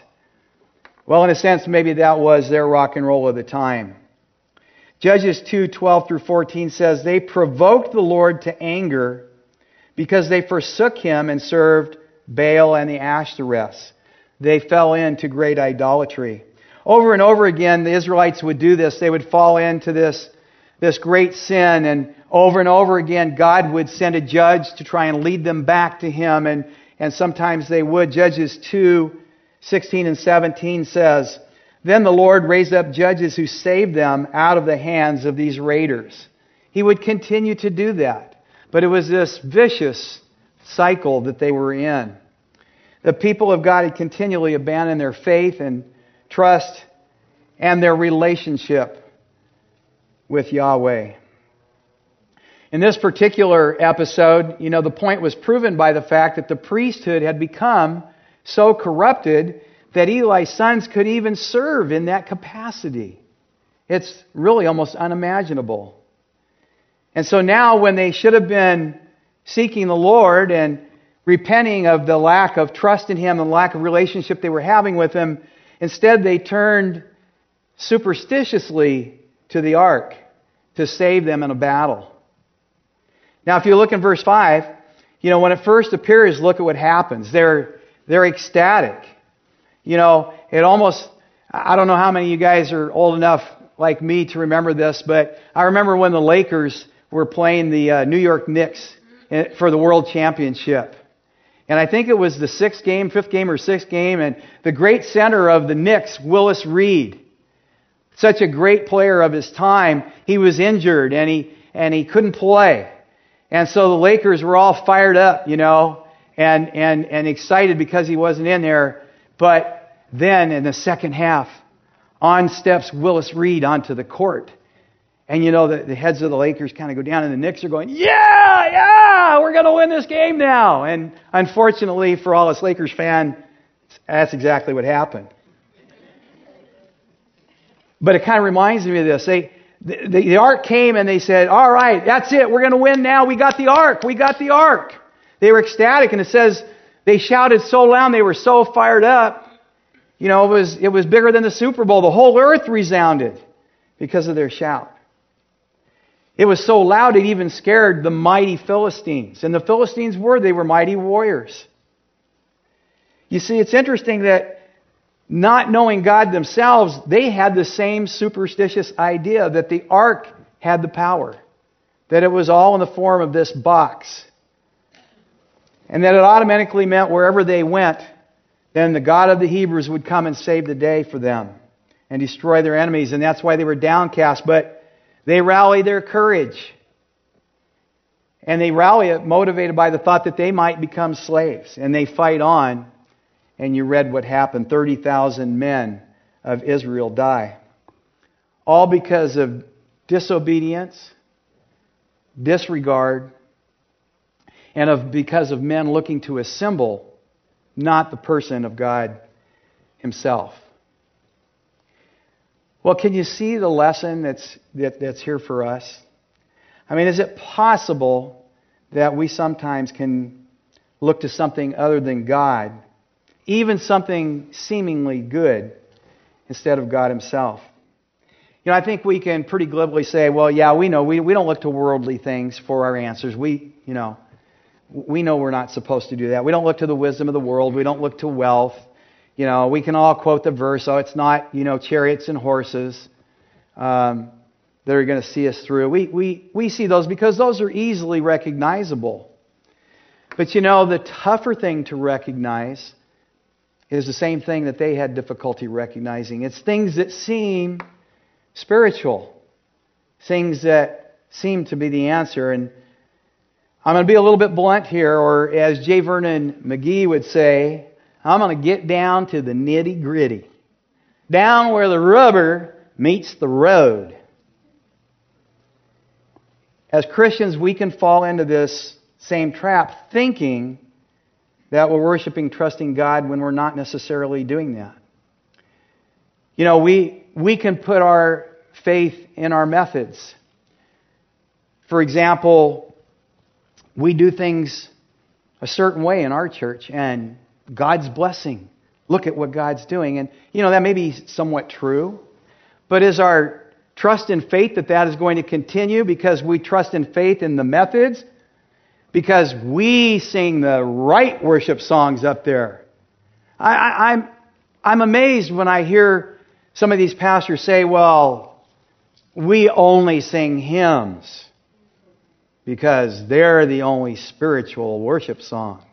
Well, 1.06 1.24
in 1.24 1.30
a 1.30 1.36
sense, 1.36 1.68
maybe 1.68 1.94
that 1.94 2.20
was 2.20 2.50
their 2.50 2.68
rock 2.68 2.96
and 2.96 3.06
roll 3.06 3.28
of 3.28 3.36
the 3.36 3.44
time. 3.44 3.96
Judges 5.00 5.42
2 5.50 5.68
12 5.68 6.08
through 6.08 6.20
14 6.20 6.70
says, 6.70 7.04
They 7.04 7.20
provoked 7.20 7.92
the 7.92 8.02
Lord 8.02 8.44
to 8.44 8.62
anger 8.62 9.31
because 10.02 10.30
they 10.30 10.42
forsook 10.42 10.98
him 10.98 11.30
and 11.30 11.40
served 11.40 11.96
Baal 12.28 12.76
and 12.76 12.90
the 12.90 12.98
Ashtoreths. 12.98 13.92
They 14.40 14.60
fell 14.60 14.96
into 14.96 15.28
great 15.28 15.60
idolatry. 15.60 16.44
Over 16.84 17.14
and 17.14 17.22
over 17.22 17.46
again, 17.46 17.84
the 17.84 17.94
Israelites 17.94 18.42
would 18.42 18.58
do 18.58 18.76
this. 18.76 19.00
They 19.00 19.12
would 19.12 19.26
fall 19.26 19.58
into 19.58 19.94
this, 19.94 20.28
this 20.80 20.98
great 20.98 21.36
sin 21.36 21.86
and 21.86 22.16
over 22.32 22.60
and 22.60 22.68
over 22.68 22.98
again, 22.98 23.36
God 23.36 23.72
would 23.72 23.90
send 23.90 24.16
a 24.16 24.22
judge 24.22 24.74
to 24.78 24.84
try 24.84 25.06
and 25.06 25.24
lead 25.24 25.44
them 25.44 25.66
back 25.66 26.00
to 26.00 26.10
Him, 26.10 26.48
and, 26.48 26.66
and 26.98 27.14
sometimes 27.14 27.70
they 27.70 27.84
would. 27.84 28.12
Judges 28.12 28.58
2 28.72 29.12
16 29.64 30.08
and 30.08 30.18
17 30.18 30.86
says, 30.86 31.38
Then 31.84 32.04
the 32.04 32.12
Lord 32.12 32.46
raised 32.46 32.74
up 32.74 32.92
judges 32.92 33.36
who 33.36 33.46
saved 33.46 33.94
them 33.94 34.28
out 34.34 34.58
of 34.58 34.66
the 34.66 34.78
hands 34.78 35.26
of 35.26 35.38
these 35.38 35.60
raiders. 35.60 36.28
He 36.72 36.82
would 36.82 37.04
continue 37.04 37.54
to 37.54 37.70
do 37.70 37.94
that. 37.94 38.31
But 38.72 38.84
it 38.84 38.88
was 38.88 39.08
this 39.08 39.38
vicious 39.44 40.20
cycle 40.66 41.22
that 41.22 41.40
they 41.40 41.52
were 41.52 41.74
in. 41.74 42.16
The 43.04 43.14
people 43.14 43.52
of 43.52 43.64
God 43.64 43.84
had 43.84 43.96
continually 43.96 44.54
abandoned 44.54 45.02
their 45.02 45.14
faith 45.14 45.60
and 45.60 45.84
trust 46.30 46.84
and 47.60 47.82
their 47.82 47.96
relationship 47.96 48.98
with 50.30 50.54
Yahweh. 50.54 51.16
In 52.72 52.80
this 52.80 52.98
particular 52.98 53.76
episode, 53.82 54.56
you 54.60 54.70
know, 54.70 54.82
the 54.82 54.92
point 54.92 55.22
was 55.22 55.36
proven 55.36 55.76
by 55.76 55.92
the 55.92 56.02
fact 56.02 56.38
that 56.38 56.48
the 56.48 56.56
priesthood 56.56 57.22
had 57.22 57.38
become 57.38 58.04
so 58.46 58.74
corrupted 58.74 59.62
that 59.94 60.08
Eli's 60.08 60.50
sons 60.50 60.88
could 60.88 61.06
even 61.06 61.36
serve 61.36 61.92
in 61.92 62.06
that 62.06 62.28
capacity. 62.28 63.20
It's 63.90 64.24
really 64.34 64.68
almost 64.68 64.96
unimaginable. 64.96 66.01
And 67.14 67.26
so 67.26 67.42
now, 67.42 67.78
when 67.78 67.96
they 67.96 68.12
should 68.12 68.34
have 68.34 68.48
been 68.48 69.00
seeking 69.44 69.88
the 69.88 69.96
Lord 69.96 70.52
and 70.52 70.80
repenting 71.26 71.88
of 71.88 72.06
the 72.06 72.18
lack 72.18 72.58
of 72.58 72.74
trust 72.74 73.10
in 73.10 73.18
Him 73.18 73.40
and 73.40 73.52
lack 73.52 73.76
of 73.76 73.82
relationship 73.82 74.42
they 74.42 74.50
were 74.50 74.62
having 74.62 74.96
with 74.96 75.14
Him, 75.14 75.44
instead 75.80 76.24
they 76.24 76.38
turned 76.38 77.04
superstitiously 77.78 79.20
to 79.50 79.62
the 79.62 79.76
ark 79.76 80.14
to 80.76 80.88
save 80.88 81.26
them 81.26 81.44
in 81.44 81.52
a 81.52 81.56
battle. 81.56 82.12
Now, 83.46 83.58
if 83.58 83.66
you 83.66 83.76
look 83.76 83.92
in 83.92 84.02
verse 84.02 84.24
5, 84.24 84.64
you 85.20 85.30
know, 85.30 85.40
when 85.40 85.52
it 85.52 85.64
first 85.66 85.94
appears, 85.94 86.40
look 86.40 86.58
at 86.58 86.64
what 86.64 86.76
happens. 86.76 87.32
They're, 87.32 87.80
they're 88.08 88.26
ecstatic. 88.26 89.04
You 89.84 89.98
know, 89.98 90.34
it 90.52 90.64
almost, 90.64 91.08
I 91.50 91.76
don't 91.76 91.88
know 91.88 91.96
how 91.96 92.12
many 92.12 92.28
of 92.28 92.32
you 92.32 92.38
guys 92.38 92.72
are 92.72 92.92
old 92.92 93.16
enough 93.16 93.42
like 93.78 94.02
me 94.02 94.26
to 94.26 94.40
remember 94.40 94.74
this, 94.74 95.04
but 95.06 95.38
I 95.56 95.64
remember 95.64 95.98
when 95.98 96.12
the 96.12 96.22
Lakers 96.22 96.86
were 97.12 97.26
playing 97.26 97.70
the 97.70 97.92
uh, 97.92 98.06
New 98.06 98.18
York 98.18 98.48
Knicks 98.48 98.96
for 99.58 99.70
the 99.70 99.78
World 99.78 100.08
Championship. 100.12 100.96
And 101.68 101.80
I 101.80 101.86
think 101.86 102.10
it 102.10 102.18
was 102.18 102.40
the 102.40 102.48
sixth 102.48 102.84
game, 102.84 103.10
fifth 103.10 103.30
game, 103.30 103.50
or 103.50 103.58
sixth 103.58 103.90
game, 103.90 104.20
and 104.20 104.42
the 104.64 104.72
great 104.72 105.06
center 105.06 105.50
of 105.50 105.68
the 105.68 105.76
Knicks, 105.76 106.20
Willis 106.20 106.66
Reed, 106.66 107.20
such 108.18 108.42
a 108.42 108.48
great 108.48 108.88
player 108.88 109.22
of 109.22 109.32
his 109.32 109.50
time, 109.52 110.04
he 110.26 110.38
was 110.38 110.60
injured 110.60 111.14
and 111.14 111.30
he, 111.30 111.54
and 111.74 111.94
he 111.94 112.04
couldn't 112.04 112.34
play. 112.34 112.92
And 113.50 113.68
so 113.68 113.90
the 113.90 113.98
Lakers 113.98 114.44
were 114.44 114.56
all 114.56 114.86
fired 114.86 115.18
up, 115.18 115.48
you 115.48 115.58
know, 115.58 116.06
and, 116.38 116.76
and, 116.76 117.06
and 117.06 117.28
excited 117.28 117.78
because 117.78 118.08
he 118.08 118.16
wasn't 118.16 118.48
in 118.48 118.62
there. 118.62 119.04
But 119.38 119.98
then 120.14 120.52
in 120.52 120.64
the 120.64 120.74
second 120.74 121.14
half, 121.14 121.48
on 122.22 122.50
steps 122.50 122.92
Willis 122.94 123.34
Reed 123.34 123.64
onto 123.64 123.96
the 123.96 124.04
court. 124.04 124.52
And 125.32 125.46
you 125.46 125.54
know, 125.54 125.70
the, 125.70 125.78
the 125.78 125.96
heads 125.96 126.22
of 126.22 126.30
the 126.30 126.36
Lakers 126.36 126.74
kind 126.74 126.92
of 126.92 126.98
go 126.98 127.10
down, 127.10 127.24
and 127.24 127.32
the 127.32 127.38
Knicks 127.38 127.64
are 127.64 127.70
going, 127.70 127.88
Yeah, 127.88 128.70
yeah, 128.70 129.40
we're 129.40 129.54
going 129.54 129.64
to 129.64 129.72
win 129.72 129.90
this 129.90 130.06
game 130.06 130.38
now. 130.38 130.84
And 130.84 131.14
unfortunately 131.32 132.18
for 132.18 132.36
all 132.36 132.50
us 132.50 132.62
Lakers 132.62 132.92
fans, 132.92 133.36
that's 134.06 134.34
exactly 134.34 134.74
what 134.74 134.84
happened. 134.84 135.30
But 138.02 138.16
it 138.16 138.26
kind 138.26 138.40
of 138.40 138.44
reminds 138.44 138.86
me 138.86 139.00
of 139.00 139.06
this. 139.06 139.26
They, 139.26 139.54
the, 139.80 140.10
the 140.10 140.36
ark 140.36 140.64
came 140.64 140.98
and 140.98 141.08
they 141.08 141.20
said, 141.20 141.48
All 141.48 141.72
right, 141.72 142.04
that's 142.04 142.34
it. 142.34 142.52
We're 142.52 142.60
going 142.60 142.72
to 142.72 142.78
win 142.78 143.02
now. 143.02 143.24
We 143.26 143.38
got 143.38 143.58
the 143.58 143.70
ark. 143.70 144.04
We 144.04 144.16
got 144.16 144.38
the 144.38 144.50
ark. 144.50 144.96
They 145.40 145.54
were 145.54 145.62
ecstatic, 145.62 146.12
and 146.12 146.20
it 146.20 146.28
says 146.28 146.62
they 147.06 147.20
shouted 147.20 147.62
so 147.62 147.84
loud, 147.84 148.14
they 148.14 148.22
were 148.22 148.34
so 148.34 148.66
fired 148.66 149.06
up. 149.06 149.48
You 150.18 150.28
know, 150.28 150.44
it 150.44 150.50
was, 150.50 150.76
it 150.76 150.90
was 150.90 151.06
bigger 151.06 151.32
than 151.32 151.42
the 151.42 151.52
Super 151.52 151.86
Bowl. 151.86 152.02
The 152.02 152.12
whole 152.12 152.38
earth 152.38 152.68
resounded 152.68 153.42
because 153.98 154.28
of 154.28 154.36
their 154.36 154.50
shout. 154.50 154.92
It 156.42 156.46
was 156.46 156.66
so 156.66 156.82
loud 156.82 157.18
it 157.18 157.28
even 157.28 157.52
scared 157.52 158.02
the 158.02 158.10
mighty 158.10 158.58
Philistines. 158.58 159.44
And 159.44 159.54
the 159.54 159.60
Philistines 159.60 160.18
were, 160.18 160.40
they 160.40 160.52
were 160.52 160.64
mighty 160.64 160.96
warriors. 160.96 161.68
You 163.30 163.40
see, 163.40 163.60
it's 163.60 163.76
interesting 163.76 164.24
that 164.24 164.60
not 165.30 165.70
knowing 165.70 166.02
God 166.02 166.32
themselves, 166.32 166.98
they 167.06 167.30
had 167.30 167.54
the 167.54 167.64
same 167.64 168.08
superstitious 168.08 168.92
idea 168.98 169.52
that 169.52 169.70
the 169.70 169.84
ark 169.88 170.26
had 170.58 170.82
the 170.82 170.88
power, 170.88 171.40
that 172.10 172.24
it 172.24 172.32
was 172.32 172.50
all 172.50 172.74
in 172.74 172.80
the 172.80 172.88
form 172.88 173.22
of 173.22 173.34
this 173.34 173.52
box, 173.52 174.26
and 175.88 176.04
that 176.04 176.16
it 176.16 176.22
automatically 176.22 176.88
meant 176.88 177.12
wherever 177.12 177.44
they 177.44 177.62
went, 177.62 178.00
then 178.74 178.94
the 178.94 179.00
God 179.00 179.30
of 179.30 179.40
the 179.40 179.48
Hebrews 179.48 179.88
would 179.88 180.08
come 180.08 180.26
and 180.26 180.36
save 180.36 180.66
the 180.66 180.74
day 180.74 181.04
for 181.04 181.20
them 181.20 181.52
and 182.10 182.20
destroy 182.20 182.64
their 182.64 182.80
enemies, 182.80 183.12
and 183.12 183.22
that's 183.22 183.44
why 183.44 183.58
they 183.58 183.64
were 183.64 183.76
downcast. 183.76 184.42
But 184.44 184.81
they 185.26 185.42
rally 185.42 185.82
their 185.82 186.02
courage. 186.02 186.74
And 188.44 188.60
they 188.60 188.72
rally 188.72 189.10
it 189.10 189.26
motivated 189.26 189.76
by 189.76 189.92
the 189.92 190.00
thought 190.00 190.24
that 190.24 190.38
they 190.38 190.52
might 190.52 190.82
become 190.82 191.14
slaves. 191.14 191.78
And 191.78 191.94
they 191.94 192.06
fight 192.06 192.42
on. 192.42 192.92
And 193.60 193.76
you 193.76 193.84
read 193.84 194.12
what 194.12 194.26
happened 194.26 194.70
30,000 194.70 195.60
men 195.60 196.02
of 196.44 196.64
Israel 196.64 197.10
die. 197.10 197.58
All 198.66 198.88
because 198.88 199.38
of 199.38 199.64
disobedience, 200.08 201.12
disregard, 202.42 203.32
and 204.74 204.90
of 204.90 205.12
because 205.12 205.52
of 205.52 205.62
men 205.62 205.92
looking 205.92 206.22
to 206.22 206.40
a 206.40 206.44
symbol, 206.44 207.14
not 207.76 208.10
the 208.10 208.18
person 208.18 208.66
of 208.66 208.76
God 208.76 209.20
Himself. 210.00 210.54
Well, 212.84 212.96
can 212.96 213.14
you 213.14 213.24
see 213.24 213.58
the 213.58 213.70
lesson 213.70 214.24
that's, 214.24 214.58
that, 214.76 215.00
that's 215.00 215.22
here 215.22 215.40
for 215.40 215.66
us? 215.66 216.00
I 216.90 216.96
mean, 216.96 217.08
is 217.08 217.20
it 217.20 217.38
possible 217.38 218.46
that 218.92 219.16
we 219.16 219.28
sometimes 219.28 219.92
can 219.92 220.48
look 221.00 221.22
to 221.22 221.30
something 221.30 221.76
other 221.76 222.00
than 222.00 222.26
God, 222.26 222.72
even 223.46 223.78
something 223.78 224.50
seemingly 224.52 225.22
good, 225.22 225.74
instead 226.50 226.80
of 226.80 226.90
God 226.90 227.12
Himself? 227.12 227.62
You 228.64 228.72
know, 228.72 228.78
I 228.78 228.84
think 228.84 229.06
we 229.06 229.20
can 229.20 229.44
pretty 229.44 229.68
glibly 229.68 230.04
say, 230.04 230.30
well, 230.30 230.52
yeah, 230.52 230.74
we 230.74 230.90
know. 230.90 231.04
We, 231.04 231.20
we 231.20 231.34
don't 231.34 231.48
look 231.48 231.62
to 231.62 231.70
worldly 231.70 232.18
things 232.18 232.60
for 232.60 232.86
our 232.86 232.96
answers. 232.96 233.36
We, 233.36 233.74
you 233.86 233.94
know, 233.94 234.18
we 234.90 235.24
know 235.24 235.38
we're 235.38 235.52
not 235.52 235.72
supposed 235.72 236.10
to 236.10 236.16
do 236.16 236.30
that. 236.30 236.46
We 236.46 236.52
don't 236.52 236.66
look 236.66 236.80
to 236.80 236.88
the 236.88 236.96
wisdom 236.96 237.28
of 237.30 237.34
the 237.34 237.40
world. 237.40 237.74
We 237.74 237.84
don't 237.84 238.02
look 238.02 238.20
to 238.20 238.28
wealth. 238.28 238.76
You 239.36 239.46
know, 239.46 239.68
we 239.68 239.82
can 239.82 239.96
all 239.96 240.16
quote 240.16 240.44
the 240.44 240.52
verse, 240.52 240.88
oh, 240.88 240.98
it's 240.98 241.16
not, 241.16 241.54
you 241.56 241.64
know, 241.64 241.78
chariots 241.78 242.28
and 242.28 242.38
horses 242.38 243.10
um, 243.76 244.32
that 244.86 244.96
are 244.96 245.06
going 245.06 245.22
to 245.22 245.28
see 245.28 245.48
us 245.48 245.62
through. 245.64 245.90
We, 245.90 246.08
we, 246.08 246.52
we 246.54 246.70
see 246.70 246.88
those 246.88 247.08
because 247.08 247.38
those 247.38 247.62
are 247.62 247.70
easily 247.70 248.22
recognizable. 248.22 249.30
But 250.38 250.56
you 250.56 250.62
know, 250.62 250.86
the 250.86 251.00
tougher 251.00 251.56
thing 251.56 251.86
to 251.86 251.96
recognize 251.96 252.94
is 253.90 254.06
the 254.06 254.14
same 254.14 254.42
thing 254.42 254.66
that 254.66 254.78
they 254.78 254.96
had 254.96 255.16
difficulty 255.16 255.68
recognizing. 255.68 256.44
It's 256.44 256.60
things 256.62 256.96
that 256.96 257.12
seem 257.12 257.80
spiritual, 258.54 259.36
things 260.28 260.64
that 260.64 261.18
seem 261.30 261.66
to 261.66 261.76
be 261.76 261.90
the 261.90 262.10
answer. 262.10 262.52
And 262.52 262.72
I'm 263.84 263.96
going 263.96 264.06
to 264.06 264.12
be 264.12 264.16
a 264.16 264.22
little 264.22 264.38
bit 264.38 264.56
blunt 264.56 264.88
here, 264.88 265.18
or 265.18 265.52
as 265.52 265.86
J. 265.86 266.00
Vernon 266.00 266.64
McGee 266.66 267.08
would 267.08 267.26
say, 267.26 267.91
I'm 268.24 268.40
going 268.40 268.56
to 268.56 268.64
get 268.64 268.88
down 268.88 269.28
to 269.28 269.42
the 269.42 269.54
nitty 269.54 270.02
gritty, 270.02 270.48
down 271.30 271.74
where 271.74 271.90
the 271.90 272.00
rubber 272.00 272.76
meets 272.98 273.36
the 273.36 273.48
road. 273.48 274.18
As 276.92 277.06
Christians, 277.12 277.58
we 277.58 277.74
can 277.74 277.92
fall 277.92 278.24
into 278.24 278.46
this 278.46 278.96
same 279.18 279.54
trap 279.54 280.12
thinking 280.12 280.78
that 281.72 281.90
we're 281.90 282.04
worshiping, 282.04 282.50
trusting 282.50 282.96
God 282.96 283.28
when 283.30 283.40
we're 283.40 283.52
not 283.52 283.76
necessarily 283.76 284.44
doing 284.44 284.76
that. 284.76 284.96
You 286.56 286.66
know, 286.66 286.80
we, 286.80 287.24
we 287.34 287.58
can 287.58 287.78
put 287.78 288.02
our 288.02 288.48
faith 288.84 289.16
in 289.36 289.54
our 289.54 289.66
methods. 289.66 290.36
For 291.90 292.02
example, 292.02 292.96
we 293.96 294.14
do 294.14 294.32
things 294.32 294.90
a 295.62 295.68
certain 295.68 296.04
way 296.04 296.24
in 296.24 296.32
our 296.32 296.50
church, 296.50 296.90
and 296.90 297.38
God's 297.74 298.10
blessing. 298.10 298.70
Look 299.08 299.28
at 299.28 299.36
what 299.36 299.52
God's 299.52 299.86
doing. 299.86 300.18
And, 300.18 300.30
you 300.52 300.62
know, 300.62 300.72
that 300.72 300.82
may 300.82 300.94
be 300.94 301.12
somewhat 301.28 301.70
true. 301.70 302.20
But 302.88 303.04
is 303.04 303.20
our 303.20 303.64
trust 303.96 304.30
and 304.30 304.48
faith 304.50 304.76
that 304.76 304.88
that 304.88 305.08
is 305.08 305.16
going 305.16 305.38
to 305.38 305.44
continue 305.44 306.04
because 306.04 306.42
we 306.42 306.60
trust 306.60 306.94
in 306.94 307.14
faith 307.14 307.42
in 307.42 307.56
the 307.56 307.64
methods? 307.64 308.24
Because 309.12 309.54
we 309.64 310.20
sing 310.20 310.62
the 310.62 310.84
right 310.84 311.44
worship 311.44 311.82
songs 311.82 312.24
up 312.24 312.46
there. 312.46 312.86
I, 313.60 313.76
I, 313.76 314.12
I'm, 314.12 314.30
I'm 314.84 315.02
amazed 315.02 315.54
when 315.54 315.68
I 315.68 315.84
hear 315.84 316.38
some 316.74 316.92
of 316.92 316.98
these 316.98 317.14
pastors 317.14 317.62
say, 317.62 317.84
well, 317.84 318.64
we 319.36 319.70
only 319.70 320.22
sing 320.22 320.58
hymns 320.58 321.46
because 322.66 323.28
they're 323.28 323.66
the 323.66 323.84
only 323.84 324.16
spiritual 324.16 325.02
worship 325.02 325.42
songs. 325.42 325.84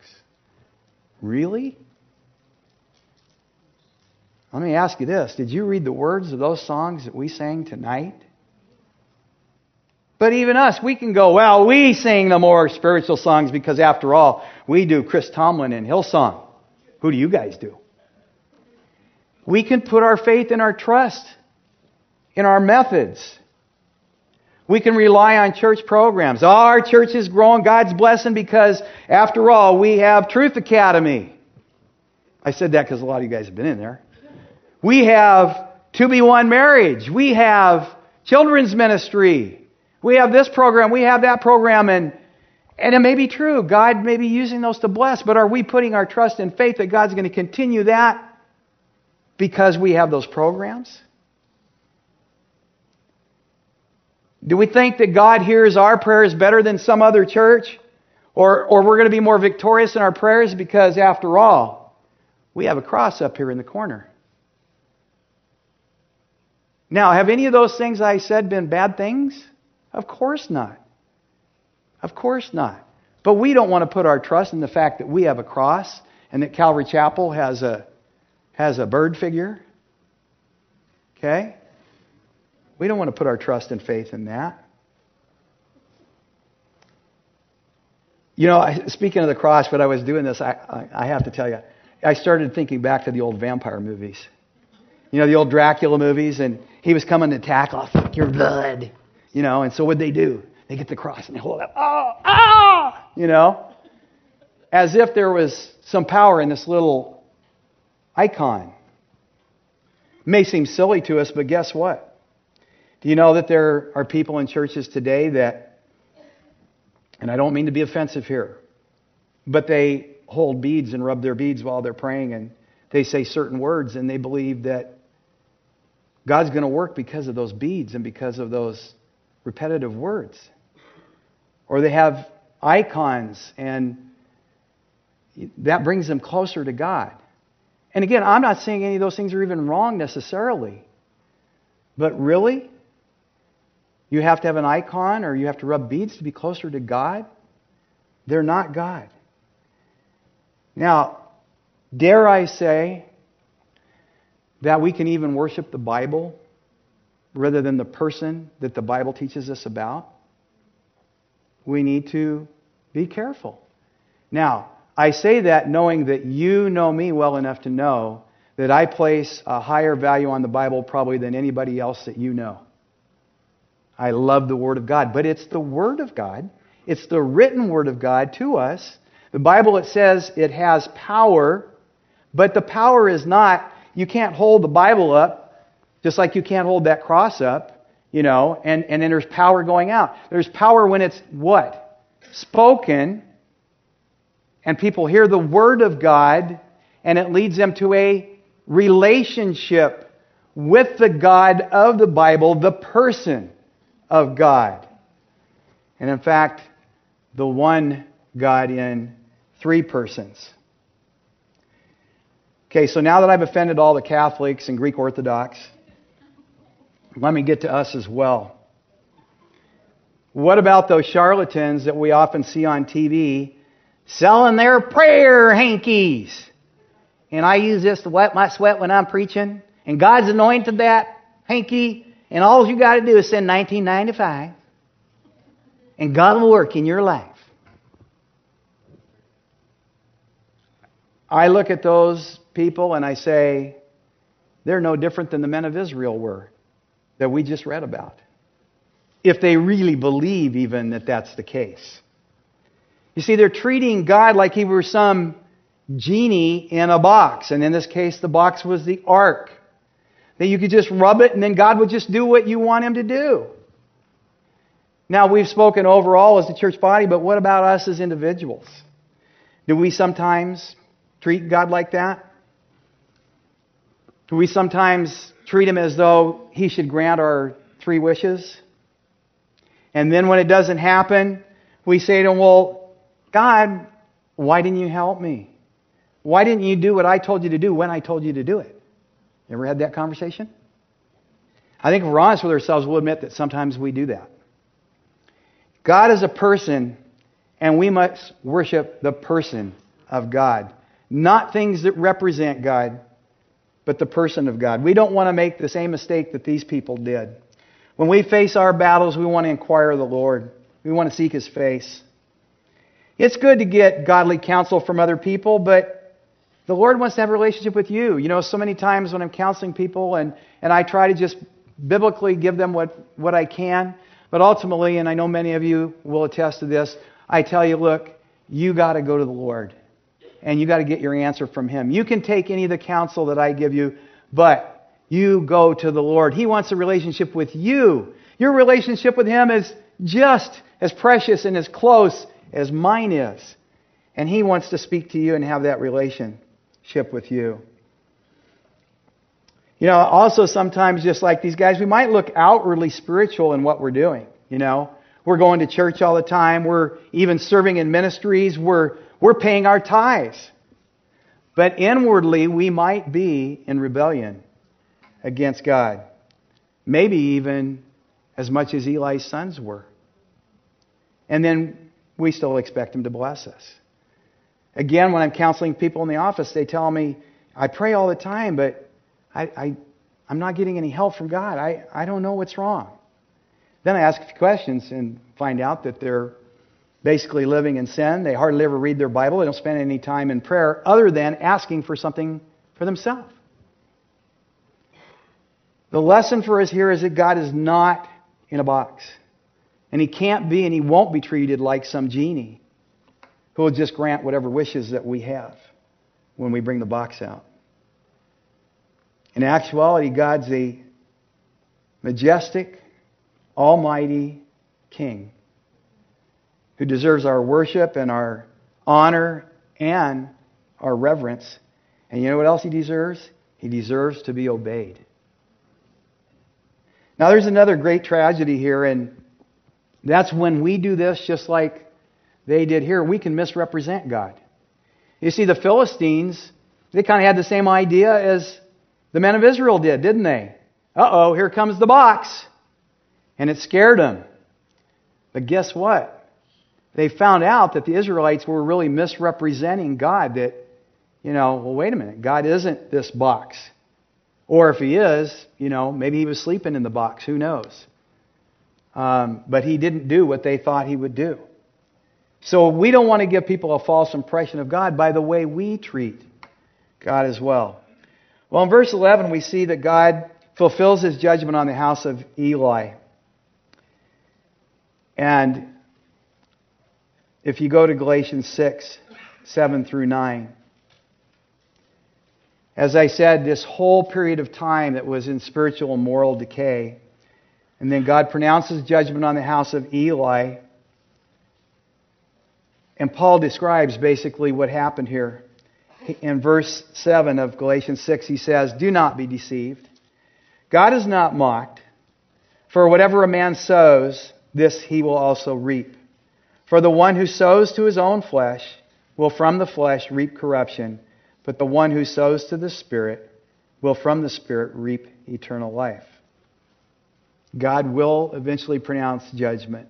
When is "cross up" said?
62.81-63.35, 187.03-187.87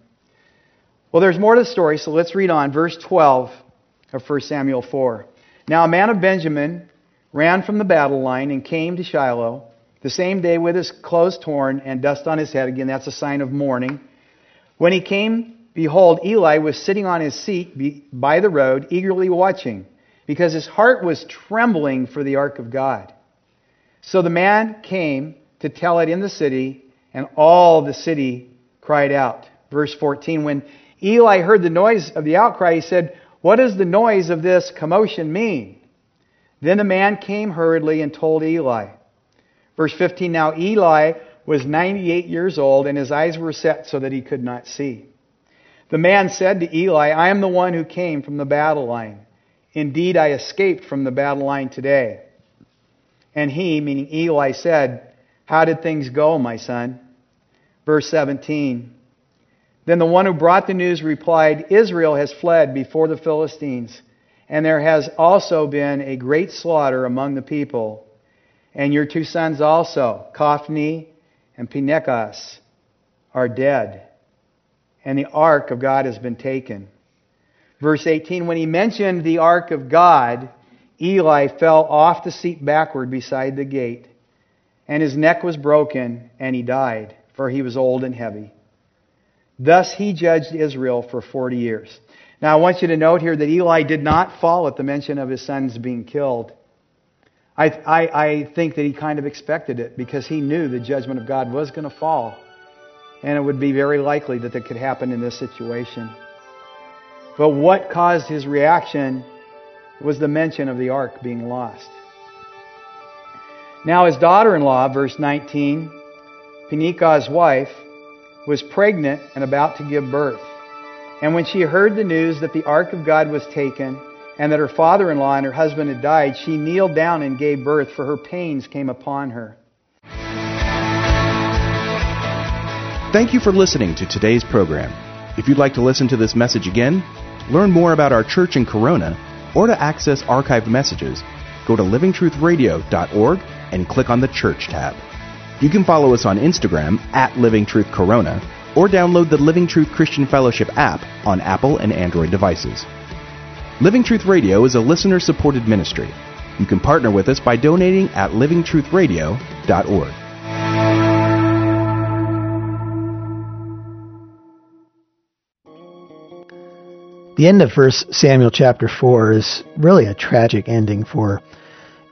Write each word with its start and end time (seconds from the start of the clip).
Well, 1.12 1.22
there's 1.22 1.40
more 1.40 1.56
to 1.56 1.62
the 1.62 1.66
story, 1.66 1.98
so 1.98 2.12
let's 2.12 2.36
read 2.36 2.50
on. 2.50 2.72
Verse 2.72 2.98
12 2.98 3.52
of 4.14 4.30
1 4.30 4.42
Samuel 4.42 4.82
4. 4.82 5.26
Now, 5.68 5.84
a 5.84 5.88
man 5.88 6.10
of 6.10 6.22
Benjamin 6.22 6.90
ran 7.34 7.64
from 7.64 7.78
the 7.78 7.84
battle 7.84 8.22
line 8.22 8.52
and 8.52 8.64
came 8.64 8.98
to 8.98 9.04
Shiloh 9.04 9.66
the 10.02 10.10
same 10.10 10.42
day 10.42 10.58
with 10.58 10.76
his 10.76 10.92
clothes 10.92 11.38
torn 11.38 11.82
and 11.84 12.02
dust 12.02 12.28
on 12.28 12.38
his 12.38 12.54
head. 12.54 12.70
Again, 12.70 12.88
that's 12.88 13.08
a 13.08 13.12
sign 13.12 13.42
of 13.42 13.52
mourning. 13.52 14.00
When 14.78 14.94
he 14.94 15.02
came 15.02 15.56
Behold, 15.74 16.20
Eli 16.26 16.58
was 16.58 16.78
sitting 16.78 17.06
on 17.06 17.22
his 17.22 17.34
seat 17.36 18.10
by 18.12 18.40
the 18.40 18.50
road, 18.50 18.88
eagerly 18.90 19.30
watching, 19.30 19.86
because 20.28 20.52
his 20.52 20.68
heart 20.68 21.06
was 21.06 21.26
trembling 21.30 22.08
for 22.08 22.24
the 22.24 22.36
ark 22.36 22.60
of 22.60 22.70
God. 22.70 23.14
So 24.02 24.22
the 24.22 24.30
man 24.30 24.82
came 24.84 25.36
to 25.60 25.70
tell 25.70 26.00
it 26.00 26.10
in 26.10 26.20
the 26.20 26.30
city, 26.30 26.84
and 27.14 27.28
all 27.36 27.84
the 27.84 27.94
city 27.94 28.50
cried 28.82 29.12
out. 29.12 29.46
Verse 29.72 29.94
14 29.94 30.44
When 30.44 30.64
Eli 31.02 31.40
heard 31.40 31.62
the 31.62 31.70
noise 31.70 32.12
of 32.12 32.26
the 32.26 32.36
outcry, 32.36 32.76
he 32.76 32.82
said, 32.82 33.18
What 33.42 33.58
does 33.58 33.78
the 33.78 33.86
noise 33.86 34.30
of 34.30 34.42
this 34.42 34.72
commotion 34.78 35.32
mean? 35.32 35.80
Then 36.62 36.78
the 36.78 36.84
man 36.84 37.18
came 37.18 37.52
hurriedly 37.52 38.02
and 38.02 38.14
told 38.14 38.44
Eli. 38.44 38.90
Verse 39.78 39.94
15 39.94 40.32
Now 40.32 40.58
Eli 40.58 41.14
was 41.46 41.66
98 41.66 42.26
years 42.26 42.60
old, 42.60 42.86
and 42.86 42.98
his 42.98 43.12
eyes 43.12 43.38
were 43.38 43.54
set 43.54 43.88
so 43.88 44.00
that 44.00 44.12
he 44.12 44.22
could 44.22 44.44
not 44.44 44.68
see. 44.68 45.06
The 45.90 45.98
man 45.98 46.30
said 46.30 46.60
to 46.60 46.78
Eli, 46.78 47.10
I 47.10 47.30
am 47.30 47.42
the 47.42 47.48
one 47.48 47.74
who 47.74 47.84
came 47.84 48.22
from 48.22 48.38
the 48.38 48.46
battle 48.46 48.86
line. 48.86 49.26
Indeed, 49.74 50.18
I 50.18 50.34
escaped 50.34 50.86
from 50.86 51.04
the 51.04 51.12
battle 51.12 51.46
line 51.46 51.70
today. 51.70 52.22
And 53.34 53.50
he, 53.50 53.82
meaning 53.82 54.14
Eli, 54.14 54.52
said, 54.52 55.14
How 55.46 55.66
did 55.66 55.82
things 55.82 56.10
go, 56.10 56.38
my 56.38 56.58
son? 56.58 57.00
Verse 57.86 58.10
17. 58.10 58.94
Then 59.90 59.98
the 59.98 60.06
one 60.06 60.28
who 60.28 60.34
brought 60.34 60.68
the 60.68 60.76
news 60.76 61.02
replied, 61.02 61.72
Israel 61.72 62.14
has 62.14 62.32
fled 62.32 62.76
before 62.76 63.08
the 63.08 63.18
Philistines, 63.18 64.00
and 64.48 64.64
there 64.64 64.80
has 64.80 65.10
also 65.18 65.66
been 65.66 66.02
a 66.02 66.16
great 66.16 66.52
slaughter 66.52 67.06
among 67.06 67.34
the 67.34 67.42
people. 67.42 68.06
And 68.76 68.94
your 68.94 69.08
two 69.08 69.24
sons 69.24 69.62
also, 69.62 70.28
Kophni 70.36 71.08
and 71.58 71.68
Phinehas, 71.72 72.60
are 73.34 73.50
dead 73.50 74.08
and 75.04 75.18
the 75.18 75.26
ark 75.26 75.72
of 75.72 75.80
God 75.80 76.06
has 76.06 76.20
been 76.20 76.36
taken. 76.36 76.88
Verse 77.82 78.06
18 78.06 78.46
When 78.46 78.58
he 78.58 78.68
mentioned 78.68 79.24
the 79.24 79.40
ark 79.40 79.72
of 79.72 79.90
God, 79.90 80.50
Eli 81.02 81.48
fell 81.58 81.86
off 81.86 82.24
the 82.24 82.32
seat 82.32 82.64
backward 82.64 83.10
beside 83.10 83.56
the 83.56 83.66
gate, 83.66 84.06
and 84.88 85.02
his 85.02 85.18
neck 85.18 85.42
was 85.42 85.58
broken, 85.58 86.30
and 86.38 86.56
he 86.56 86.62
died, 86.62 87.16
for 87.34 87.50
he 87.50 87.64
was 87.64 87.76
old 87.76 88.04
and 88.04 88.14
heavy. 88.14 88.54
Thus 89.60 89.94
he 89.94 90.14
judged 90.14 90.56
Israel 90.56 91.02
for 91.04 91.22
40 91.22 91.58
years. 91.58 92.00
Now 92.42 92.58
I 92.58 92.62
want 92.62 92.82
you 92.82 92.88
to 92.88 92.98
note 92.98 93.22
here 93.22 93.36
that 93.36 93.50
Eli 93.50 93.84
did 93.84 94.02
not 94.02 94.40
fall 94.40 94.68
at 94.68 94.78
the 94.78 94.84
mention 94.84 95.18
of 95.18 95.28
his 95.28 95.46
sons 95.46 95.78
being 95.78 96.06
killed. 96.06 96.54
I, 97.58 97.66
I, 97.68 98.26
I 98.26 98.54
think 98.56 98.76
that 98.76 98.86
he 98.86 98.94
kind 98.94 99.20
of 99.20 99.26
expected 99.26 99.82
it 99.82 99.98
because 99.98 100.26
he 100.26 100.40
knew 100.40 100.70
the 100.70 100.80
judgment 100.80 101.20
of 101.20 101.28
God 101.28 101.52
was 101.52 101.72
going 101.72 101.84
to 101.84 101.96
fall 101.96 102.38
and 103.22 103.38
it 103.38 103.42
would 103.42 103.60
be 103.60 103.72
very 103.72 103.98
likely 103.98 104.38
that 104.40 104.54
that 104.54 104.66
could 104.66 104.78
happen 104.78 105.12
in 105.12 105.20
this 105.20 105.38
situation. 105.38 106.10
But 107.38 107.50
what 107.50 107.90
caused 107.90 108.28
his 108.28 108.48
reaction 108.48 109.24
was 110.02 110.20
the 110.20 110.28
mention 110.28 110.70
of 110.70 110.78
the 110.78 110.90
ark 110.90 111.22
being 111.22 111.50
lost. 111.50 111.90
Now, 113.86 114.06
his 114.06 114.18
daughter 114.18 114.56
in 114.56 114.62
law, 114.62 114.92
verse 114.92 115.18
19, 115.20 115.92
Phinehas' 116.70 117.30
wife, 117.30 117.70
was 118.50 118.64
pregnant 118.64 119.22
and 119.36 119.44
about 119.44 119.78
to 119.78 119.88
give 119.88 120.10
birth. 120.10 120.42
And 121.22 121.36
when 121.36 121.46
she 121.46 121.62
heard 121.62 121.96
the 121.96 122.04
news 122.04 122.42
that 122.42 122.52
the 122.52 122.64
ark 122.66 122.94
of 122.94 123.06
God 123.06 123.30
was 123.30 123.46
taken 123.54 123.96
and 124.40 124.52
that 124.52 124.58
her 124.58 124.68
father 124.68 125.12
in 125.12 125.20
law 125.20 125.36
and 125.36 125.46
her 125.46 125.52
husband 125.52 125.88
had 125.88 126.02
died, 126.02 126.36
she 126.36 126.58
kneeled 126.58 126.96
down 126.96 127.22
and 127.22 127.38
gave 127.38 127.64
birth, 127.64 127.92
for 127.92 128.08
her 128.08 128.18
pains 128.18 128.66
came 128.66 128.90
upon 128.90 129.30
her. 129.30 129.56
Thank 133.14 133.36
you 133.36 133.40
for 133.40 133.52
listening 133.52 133.94
to 133.96 134.08
today's 134.08 134.44
program. 134.44 134.92
If 135.38 135.48
you'd 135.48 135.60
like 135.60 135.76
to 135.76 135.84
listen 135.84 136.08
to 136.08 136.18
this 136.18 136.36
message 136.36 136.68
again, 136.68 137.04
learn 137.52 137.70
more 137.70 137.94
about 137.94 138.12
our 138.12 138.24
church 138.24 138.56
in 138.56 138.66
Corona, 138.66 139.16
or 139.56 139.68
to 139.68 139.80
access 139.80 140.24
archived 140.24 140.66
messages, 140.66 141.22
go 141.68 141.76
to 141.76 141.84
livingtruthradio.org 141.84 143.40
and 143.72 143.88
click 143.88 144.10
on 144.10 144.22
the 144.22 144.28
Church 144.28 144.70
tab. 144.70 144.96
You 145.62 145.70
can 145.70 145.84
follow 145.84 146.14
us 146.14 146.26
on 146.26 146.38
Instagram 146.38 147.00
at 147.14 147.36
Living 147.38 147.66
Truth 147.66 147.88
Corona 147.92 148.42
or 148.78 148.88
download 148.88 149.30
the 149.30 149.38
Living 149.38 149.68
Truth 149.68 149.90
Christian 149.90 150.26
Fellowship 150.26 150.70
app 150.78 151.02
on 151.28 151.42
Apple 151.42 151.80
and 151.80 151.92
Android 151.92 152.32
devices. 152.32 152.86
Living 153.82 154.02
Truth 154.02 154.26
Radio 154.26 154.64
is 154.64 154.76
a 154.76 154.80
listener 154.80 155.20
supported 155.20 155.68
ministry. 155.68 156.10
You 156.60 156.66
can 156.66 156.80
partner 156.80 157.12
with 157.12 157.28
us 157.28 157.42
by 157.42 157.58
donating 157.58 158.08
at 158.10 158.32
livingtruthradio.org. 158.32 160.14
The 167.36 167.48
end 167.48 167.62
of 167.62 167.72
1 167.76 167.92
Samuel 168.12 168.52
chapter 168.52 168.88
4 168.88 169.32
is 169.34 169.64
really 169.78 170.06
a 170.06 170.14
tragic 170.14 170.70
ending 170.70 171.04
for 171.04 171.42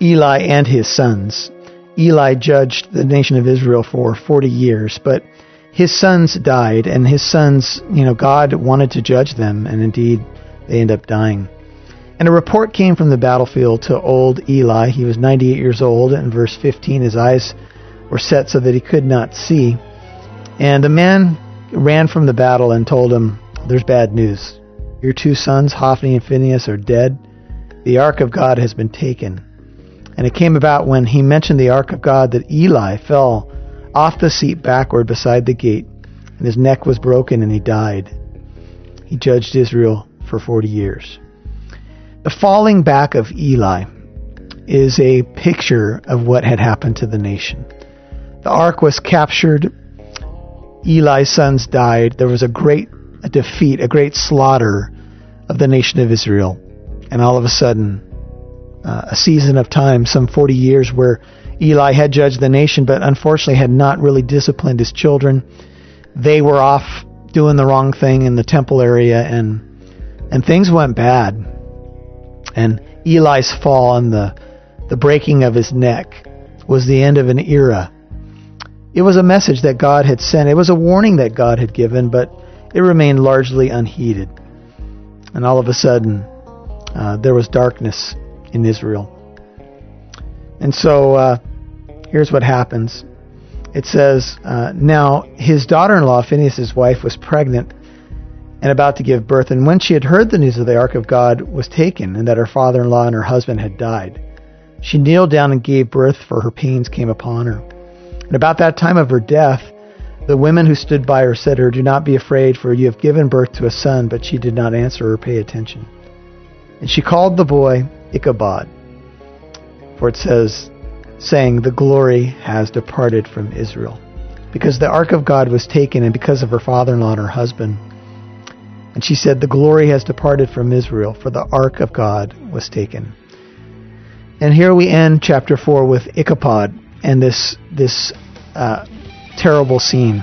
Eli 0.02 0.40
and 0.40 0.68
his 0.68 0.94
sons. 0.94 1.50
Eli 1.98 2.36
judged 2.36 2.92
the 2.94 3.04
nation 3.04 3.38
of 3.38 3.48
Israel 3.48 3.84
for 3.84 4.16
40 4.16 4.48
years, 4.48 5.00
but 5.04 5.24
his 5.72 5.98
sons 5.98 6.36
died, 6.36 6.88
and 6.88 7.08
his 7.08 7.22
sons, 7.22 7.82
you 7.92 8.04
know, 8.04 8.14
God 8.14 8.54
wanted 8.54 8.92
to 8.92 9.02
judge 9.02 9.36
them, 9.36 9.68
and 9.68 9.82
indeed 9.82 10.20
they 10.68 10.82
end 10.82 10.92
up 10.92 11.06
dying. 11.06 11.48
And 12.20 12.28
a 12.28 12.32
report 12.32 12.74
came 12.74 12.96
from 12.96 13.10
the 13.10 13.18
battlefield 13.18 13.84
to 13.84 14.02
old 14.02 14.50
Eli. 14.50 14.90
He 14.90 15.06
was 15.06 15.18
98 15.18 15.56
years 15.56 15.82
old. 15.82 16.14
In 16.14 16.32
verse 16.32 16.58
15, 16.60 17.02
his 17.02 17.16
eyes 17.16 17.54
were 18.10 18.18
set 18.18 18.50
so 18.50 18.60
that 18.60 18.74
he 18.74 18.80
could 18.80 19.06
not 19.06 19.36
see. 19.36 19.76
And 20.60 20.84
the 20.84 20.90
man 20.90 21.38
ran 21.72 22.08
from 22.08 22.26
the 22.26 22.34
battle 22.34 22.72
and 22.72 22.88
told 22.88 23.14
him, 23.14 23.40
There's 23.68 23.84
bad 23.84 24.14
news. 24.14 24.60
Your 25.04 25.14
two 25.14 25.36
sons, 25.36 25.74
Hophni 25.74 26.16
and 26.16 26.24
Phinehas, 26.24 26.68
are 26.68 26.78
dead. 26.78 27.20
The 27.86 28.00
ark 28.00 28.20
of 28.20 28.32
God 28.32 28.58
has 28.58 28.74
been 28.74 28.90
taken. 28.90 29.47
And 30.18 30.26
it 30.26 30.34
came 30.34 30.56
about 30.56 30.88
when 30.88 31.06
he 31.06 31.22
mentioned 31.22 31.60
the 31.60 31.70
ark 31.70 31.92
of 31.92 32.02
God 32.02 32.32
that 32.32 32.52
Eli 32.52 32.98
fell 32.98 33.52
off 33.94 34.20
the 34.20 34.30
seat 34.30 34.62
backward 34.62 35.08
beside 35.08 35.46
the 35.46 35.54
gate, 35.54 35.86
and 36.38 36.46
his 36.46 36.58
neck 36.58 36.86
was 36.86 37.00
broken 37.00 37.44
and 37.44 37.52
he 37.52 37.60
died. 37.60 38.10
He 39.06 39.18
judged 39.18 39.56
Israel 39.56 40.08
for 40.28 40.40
40 40.40 40.68
years. 40.68 41.20
The 42.24 42.30
falling 42.30 42.84
back 42.84 43.16
of 43.16 43.32
Eli 43.32 43.86
is 44.68 45.00
a 45.00 45.24
picture 45.24 46.02
of 46.06 46.28
what 46.28 46.44
had 46.44 46.60
happened 46.60 46.98
to 46.98 47.08
the 47.08 47.18
nation. 47.18 47.66
The 48.44 48.50
ark 48.50 48.82
was 48.82 49.00
captured. 49.00 49.72
Eli's 50.86 51.30
sons 51.30 51.68
died. 51.68 52.16
There 52.18 52.28
was 52.28 52.44
a 52.44 52.48
great 52.48 52.90
defeat, 53.32 53.80
a 53.80 53.88
great 53.88 54.14
slaughter 54.14 54.92
of 55.48 55.58
the 55.58 55.68
nation 55.68 56.00
of 56.00 56.12
Israel. 56.12 56.60
And 57.10 57.22
all 57.22 57.38
of 57.38 57.46
a 57.46 57.50
sudden, 57.50 58.07
uh, 58.88 59.10
a 59.12 59.16
season 59.18 59.58
of 59.58 59.70
time, 59.70 60.06
some 60.06 60.28
40 60.28 60.54
years, 60.54 60.94
where 60.94 61.20
Eli 61.62 61.92
had 61.92 62.14
judged 62.14 62.40
the 62.40 62.48
nation, 62.48 62.86
but 62.86 63.02
unfortunately 63.02 63.56
had 63.56 63.70
not 63.70 64.00
really 64.00 64.22
disciplined 64.22 64.80
his 64.80 64.94
children. 64.94 65.44
They 66.16 66.42
were 66.42 66.58
off 66.58 67.04
doing 67.34 67.58
the 67.58 67.66
wrong 67.66 67.92
thing 67.92 68.22
in 68.22 68.38
the 68.38 68.46
temple 68.46 68.82
area, 68.82 69.22
and 69.22 69.62
and 70.32 70.46
things 70.46 70.72
went 70.72 70.96
bad. 70.96 71.36
And 72.56 72.80
Eli's 73.06 73.54
fall 73.62 73.98
and 73.98 74.14
the 74.14 74.36
the 74.90 74.96
breaking 74.96 75.44
of 75.44 75.54
his 75.54 75.74
neck 75.74 76.26
was 76.66 76.88
the 76.88 77.04
end 77.04 77.18
of 77.18 77.28
an 77.28 77.40
era. 77.40 77.92
It 78.94 79.02
was 79.02 79.18
a 79.18 79.24
message 79.24 79.64
that 79.64 79.78
God 79.78 80.06
had 80.06 80.22
sent. 80.22 80.48
It 80.48 80.56
was 80.56 80.70
a 80.70 80.76
warning 80.76 81.18
that 81.18 81.36
God 81.36 81.60
had 81.60 81.74
given, 81.74 82.10
but 82.10 82.32
it 82.74 82.80
remained 82.80 83.20
largely 83.20 83.70
unheeded. 83.70 84.30
And 85.34 85.46
all 85.46 85.60
of 85.60 85.68
a 85.68 85.74
sudden, 85.74 86.22
uh, 86.96 87.18
there 87.18 87.34
was 87.34 87.50
darkness 87.50 88.16
in 88.54 88.66
Israel. 88.66 89.14
And 90.60 90.74
so 90.74 91.16
uh, 91.16 91.38
here's 92.10 92.32
what 92.32 92.44
happens. 92.44 93.04
It 93.74 93.86
says, 93.86 94.38
uh, 94.44 94.74
Now 94.76 95.24
his 95.36 95.66
daughter 95.66 95.96
in 95.96 96.04
law, 96.04 96.24
Phinehas' 96.28 96.76
wife, 96.76 97.04
was 97.04 97.16
pregnant 97.18 97.74
and 98.62 98.72
about 98.72 98.96
to 98.98 99.04
give 99.04 99.28
birth. 99.28 99.52
And 99.52 99.68
when 99.68 99.80
she 99.80 99.94
had 99.94 100.04
heard 100.04 100.32
the 100.32 100.38
news 100.38 100.58
of 100.58 100.66
the 100.66 100.78
ark 100.78 100.96
of 100.96 101.06
God 101.06 101.42
was 101.42 101.68
taken, 101.68 102.16
and 102.16 102.28
that 102.28 102.38
her 102.38 102.48
father 102.48 102.82
in 102.82 102.90
law 102.90 103.06
and 103.06 103.14
her 103.14 103.22
husband 103.22 103.60
had 103.60 103.78
died, 103.78 104.22
she 104.82 104.98
kneeled 104.98 105.32
down 105.32 105.52
and 105.52 105.64
gave 105.64 105.92
birth, 105.92 106.18
for 106.28 106.42
her 106.42 106.52
pains 106.52 106.90
came 106.90 107.10
upon 107.10 107.46
her. 107.46 107.60
And 108.26 108.36
about 108.36 108.58
that 108.60 108.78
time 108.78 108.98
of 108.98 109.10
her 109.10 109.20
death, 109.20 109.62
the 110.28 110.38
women 110.38 110.66
who 110.66 110.76
stood 110.76 111.06
by 111.06 111.24
her 111.24 111.36
said 111.36 111.58
to 111.58 111.64
her, 111.64 111.72
Do 111.72 111.82
not 111.82 112.04
be 112.04 112.16
afraid, 112.16 112.58
for 112.58 112.74
you 112.74 112.86
have 112.86 113.00
given 113.00 113.30
birth 113.30 113.54
to 113.54 113.66
a 113.66 113.72
son. 113.72 114.08
But 114.08 114.26
she 114.26 114.38
did 114.38 114.54
not 114.54 114.74
answer 114.74 115.12
or 115.12 115.18
pay 115.18 115.38
attention. 115.38 115.88
And 116.82 116.90
she 116.90 117.02
called 117.02 117.38
the 117.38 117.46
boy 117.46 117.84
Ichabod, 118.14 118.68
for 120.00 120.10
it 120.10 120.16
says, 120.16 120.70
saying, 121.20 121.62
The 121.62 121.72
glory 121.72 122.26
has 122.26 122.72
departed 122.72 123.28
from 123.28 123.52
Israel. 123.54 124.00
Because 124.54 124.80
the 124.80 124.90
ark 124.90 125.12
of 125.12 125.26
God 125.26 125.50
was 125.50 125.68
taken, 125.68 126.04
and 126.04 126.14
because 126.14 126.42
of 126.44 126.50
her 126.50 126.60
father 126.60 126.94
in 126.94 127.02
law 127.02 127.12
and 127.12 127.20
her 127.20 127.28
husband. 127.28 127.78
And 128.96 129.04
she 129.04 129.16
said, 129.16 129.40
The 129.40 129.48
glory 129.48 129.90
has 129.90 130.04
departed 130.04 130.50
from 130.50 130.72
Israel, 130.72 131.14
for 131.14 131.30
the 131.30 131.48
ark 131.52 131.80
of 131.80 131.94
God 131.94 132.34
was 132.52 132.70
taken. 132.70 133.14
And 134.40 134.54
here 134.54 134.74
we 134.74 134.88
end 134.88 135.22
chapter 135.22 135.58
4 135.58 135.88
with 135.88 136.04
Ichabod 136.16 136.80
and 137.04 137.22
this, 137.22 137.58
this 137.72 138.14
uh, 138.56 138.86
terrible 139.38 139.80
scene. 139.80 140.22